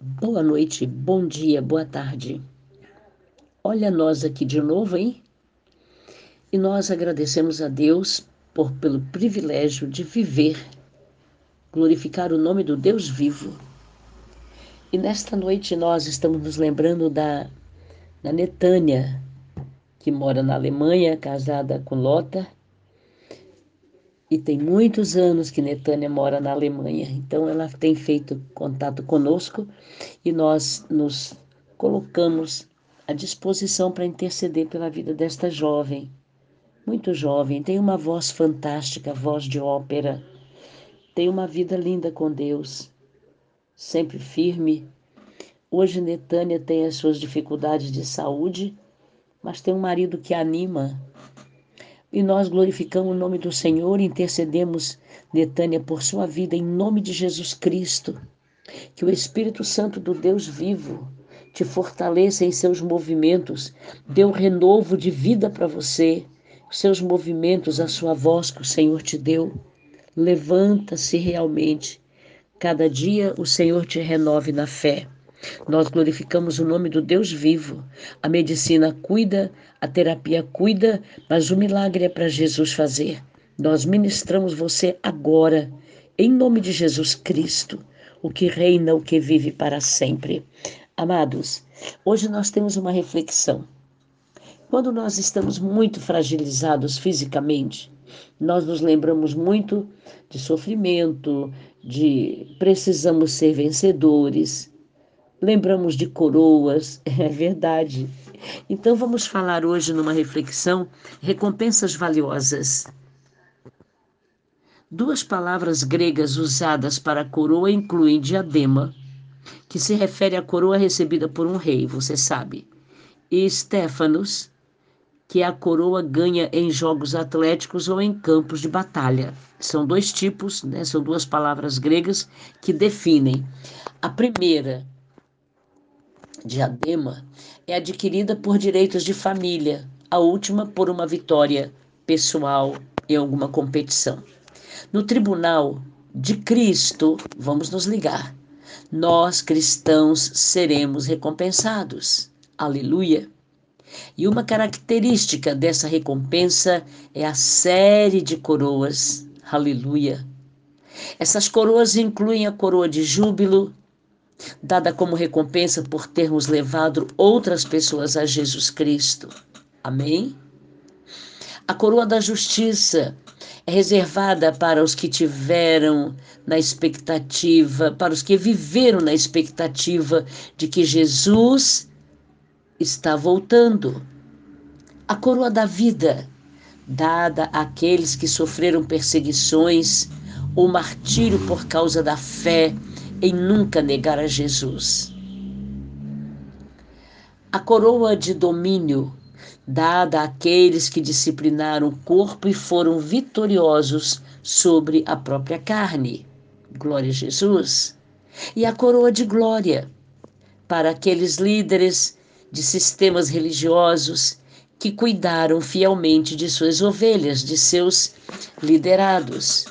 [0.00, 2.40] Boa noite, bom dia, boa tarde.
[3.64, 5.20] Olha nós aqui de novo, hein?
[6.52, 8.24] E nós agradecemos a Deus
[8.54, 10.56] por pelo privilégio de viver,
[11.72, 13.58] glorificar o nome do Deus vivo.
[14.92, 17.50] E nesta noite nós estamos nos lembrando da,
[18.22, 19.20] da Netânia,
[19.98, 22.46] que mora na Alemanha, casada com Lota.
[24.30, 27.08] E tem muitos anos que Netânia mora na Alemanha.
[27.10, 29.66] Então ela tem feito contato conosco
[30.24, 31.34] e nós nos
[31.76, 32.68] colocamos
[33.06, 36.10] à disposição para interceder pela vida desta jovem
[36.88, 40.24] muito jovem, tem uma voz fantástica, voz de ópera,
[41.14, 42.90] tem uma vida linda com Deus,
[43.76, 44.88] sempre firme.
[45.70, 48.74] Hoje Netânia tem as suas dificuldades de saúde,
[49.42, 50.98] mas tem um marido que anima.
[52.12, 54.98] E nós glorificamos o nome do Senhor e intercedemos,
[55.32, 58.20] Netânia, por sua vida, em nome de Jesus Cristo.
[58.94, 61.08] Que o Espírito Santo do Deus vivo
[61.52, 63.74] te fortaleça em seus movimentos,
[64.06, 66.24] dê um renovo de vida para você
[66.70, 69.58] seus movimentos, a sua voz que o Senhor te deu.
[70.14, 72.00] Levanta-se realmente.
[72.58, 75.06] Cada dia o Senhor te renove na fé.
[75.68, 77.84] Nós glorificamos o nome do Deus vivo.
[78.22, 83.22] A medicina cuida, a terapia cuida, mas o milagre é para Jesus fazer.
[83.58, 85.70] Nós ministramos você agora,
[86.16, 87.84] em nome de Jesus Cristo,
[88.22, 90.44] o que reina, o que vive para sempre.
[90.96, 91.62] Amados,
[92.04, 93.64] hoje nós temos uma reflexão.
[94.68, 97.90] Quando nós estamos muito fragilizados fisicamente,
[98.40, 99.88] nós nos lembramos muito
[100.28, 101.52] de sofrimento,
[101.82, 104.70] de precisamos ser vencedores,
[105.40, 108.08] lembramos de coroas, é verdade.
[108.68, 110.88] Então vamos falar hoje numa reflexão
[111.20, 112.86] recompensas valiosas.
[114.90, 118.94] Duas palavras gregas usadas para coroa incluem diadema,
[119.68, 122.66] que se refere à coroa recebida por um rei, você sabe,
[123.30, 124.50] e Stefanos,
[125.28, 129.34] que a coroa ganha em jogos atléticos ou em campos de batalha.
[129.60, 130.82] São dois tipos, né?
[130.84, 132.26] são duas palavras gregas
[132.62, 133.46] que definem.
[134.00, 134.86] A primeira,
[136.44, 137.24] diadema,
[137.66, 141.72] é adquirida por direitos de família, a última por uma vitória
[142.06, 142.76] pessoal
[143.08, 144.22] em alguma competição.
[144.92, 145.82] No tribunal
[146.14, 148.34] de Cristo, vamos nos ligar,
[148.90, 152.30] nós cristãos seremos recompensados.
[152.56, 153.28] Aleluia!
[154.16, 156.84] E uma característica dessa recompensa
[157.14, 159.26] é a série de coroas.
[159.50, 160.26] Aleluia!
[161.18, 163.74] Essas coroas incluem a coroa de júbilo,
[164.62, 169.28] dada como recompensa por termos levado outras pessoas a Jesus Cristo.
[169.82, 170.36] Amém?
[171.66, 173.16] A coroa da justiça
[173.66, 176.14] é reservada para os que tiveram
[176.46, 180.24] na expectativa, para os que viveram na expectativa
[180.56, 181.88] de que Jesus
[182.80, 184.02] está voltando.
[185.06, 186.26] A coroa da vida,
[186.86, 190.08] dada àqueles que sofreram perseguições
[190.56, 192.74] ou martírio por causa da fé
[193.20, 195.12] em nunca negar a Jesus.
[197.50, 199.12] A coroa de domínio,
[199.66, 206.26] dada àqueles que disciplinaram o corpo e foram vitoriosos sobre a própria carne.
[206.78, 207.98] Glória a Jesus.
[208.54, 209.90] E a coroa de glória,
[210.68, 212.16] para aqueles líderes
[212.52, 214.38] de sistemas religiosos
[214.78, 218.14] que cuidaram fielmente de suas ovelhas, de seus
[218.62, 219.66] liderados.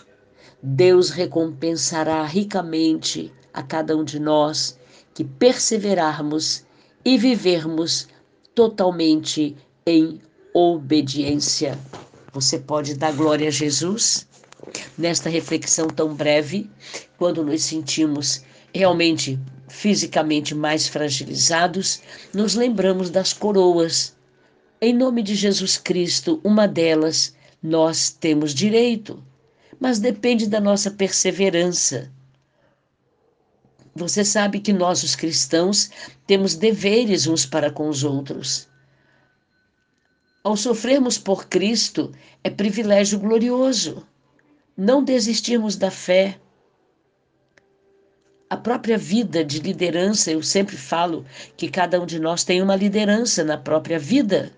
[0.61, 4.77] Deus recompensará ricamente a cada um de nós
[5.15, 6.63] que perseverarmos
[7.03, 8.07] e vivermos
[8.53, 10.21] totalmente em
[10.53, 11.75] obediência.
[12.31, 14.27] Você pode dar glória a Jesus
[14.95, 16.69] nesta reflexão tão breve,
[17.17, 18.43] quando nos sentimos
[18.75, 22.01] realmente fisicamente mais fragilizados,
[22.31, 24.15] nos lembramos das coroas.
[24.79, 29.23] Em nome de Jesus Cristo, uma delas nós temos direito,
[29.79, 32.11] mas depende da nossa perseverança.
[33.97, 35.89] Você sabe que nós, os cristãos,
[36.27, 38.69] temos deveres uns para com os outros.
[40.43, 42.11] Ao sofrermos por Cristo,
[42.43, 44.05] é privilégio glorioso.
[44.77, 46.39] Não desistirmos da fé
[48.47, 51.25] a própria vida de liderança, eu sempre falo
[51.57, 54.53] que cada um de nós tem uma liderança na própria vida.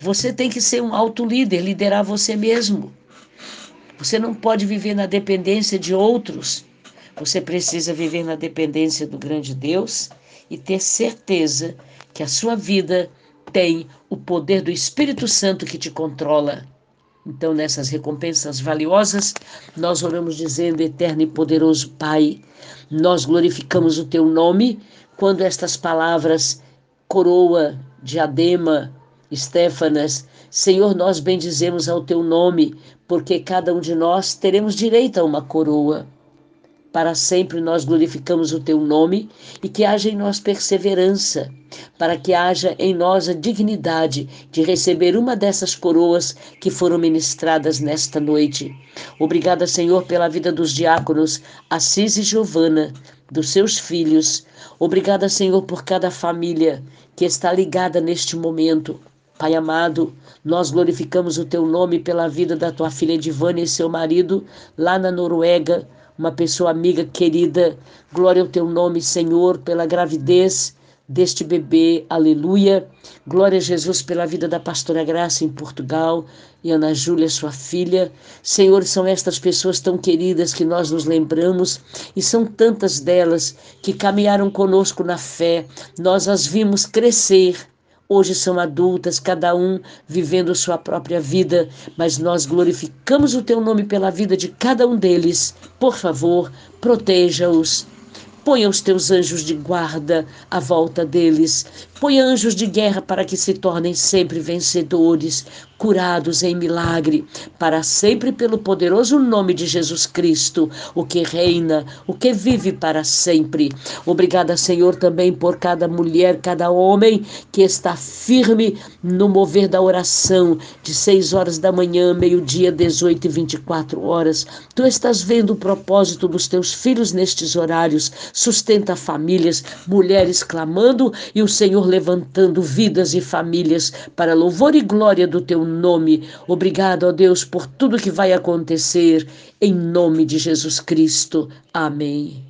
[0.00, 2.92] Você tem que ser um alto líder, liderar você mesmo.
[3.96, 6.64] Você não pode viver na dependência de outros.
[7.16, 10.10] Você precisa viver na dependência do grande Deus
[10.50, 11.76] e ter certeza
[12.12, 13.10] que a sua vida
[13.52, 16.66] tem o poder do Espírito Santo que te controla.
[17.26, 19.32] Então, nessas recompensas valiosas,
[19.76, 22.40] nós oramos dizendo: Eterno e poderoso Pai,
[22.90, 24.80] nós glorificamos o teu nome
[25.16, 26.62] quando estas palavras,
[27.06, 28.92] coroa, diadema,
[29.30, 32.74] Estéfanas, Senhor, nós bendizemos ao teu nome,
[33.08, 36.06] porque cada um de nós teremos direito a uma coroa.
[36.92, 39.30] Para sempre nós glorificamos o teu nome
[39.62, 41.50] e que haja em nós perseverança,
[41.98, 47.80] para que haja em nós a dignidade de receber uma dessas coroas que foram ministradas
[47.80, 48.76] nesta noite.
[49.18, 51.40] Obrigada, Senhor, pela vida dos diáconos
[51.70, 52.92] Assis e Giovana,
[53.30, 54.44] dos seus filhos.
[54.78, 56.82] Obrigada, Senhor, por cada família
[57.16, 59.00] que está ligada neste momento.
[59.38, 63.88] Pai amado, nós glorificamos o teu nome pela vida da tua filha Divânia e seu
[63.88, 64.44] marido
[64.76, 67.76] lá na Noruega uma pessoa amiga querida.
[68.12, 70.76] Glória ao teu nome, Senhor, pela gravidez
[71.08, 72.04] deste bebê.
[72.08, 72.86] Aleluia.
[73.26, 76.24] Glória a Jesus pela vida da pastora Graça em Portugal
[76.64, 78.12] e Ana Júlia, sua filha.
[78.42, 81.80] Senhor, são estas pessoas tão queridas que nós nos lembramos
[82.14, 85.66] e são tantas delas que caminharam conosco na fé.
[85.98, 87.56] Nós as vimos crescer
[88.14, 93.84] Hoje são adultas, cada um vivendo sua própria vida, mas nós glorificamos o teu nome
[93.84, 95.54] pela vida de cada um deles.
[95.80, 97.86] Por favor, proteja-os.
[98.44, 101.64] Ponha os teus anjos de guarda à volta deles.
[102.02, 105.46] Ponha anjos de guerra para que se tornem sempre vencedores,
[105.78, 107.24] curados em milagre,
[107.60, 113.04] para sempre pelo poderoso nome de Jesus Cristo, o que reina, o que vive para
[113.04, 113.68] sempre.
[114.04, 120.58] Obrigada, Senhor, também por cada mulher, cada homem que está firme no mover da oração
[120.82, 124.44] de 6 horas da manhã, meio-dia, 18 e 24 horas.
[124.74, 128.10] Tu estás vendo o propósito dos teus filhos nestes horários.
[128.32, 135.26] Sustenta famílias, mulheres clamando e o Senhor levantando vidas e famílias para louvor e glória
[135.26, 136.26] do teu nome.
[136.48, 139.28] Obrigado, ó Deus, por tudo que vai acontecer.
[139.60, 141.50] Em nome de Jesus Cristo.
[141.74, 142.40] Amém.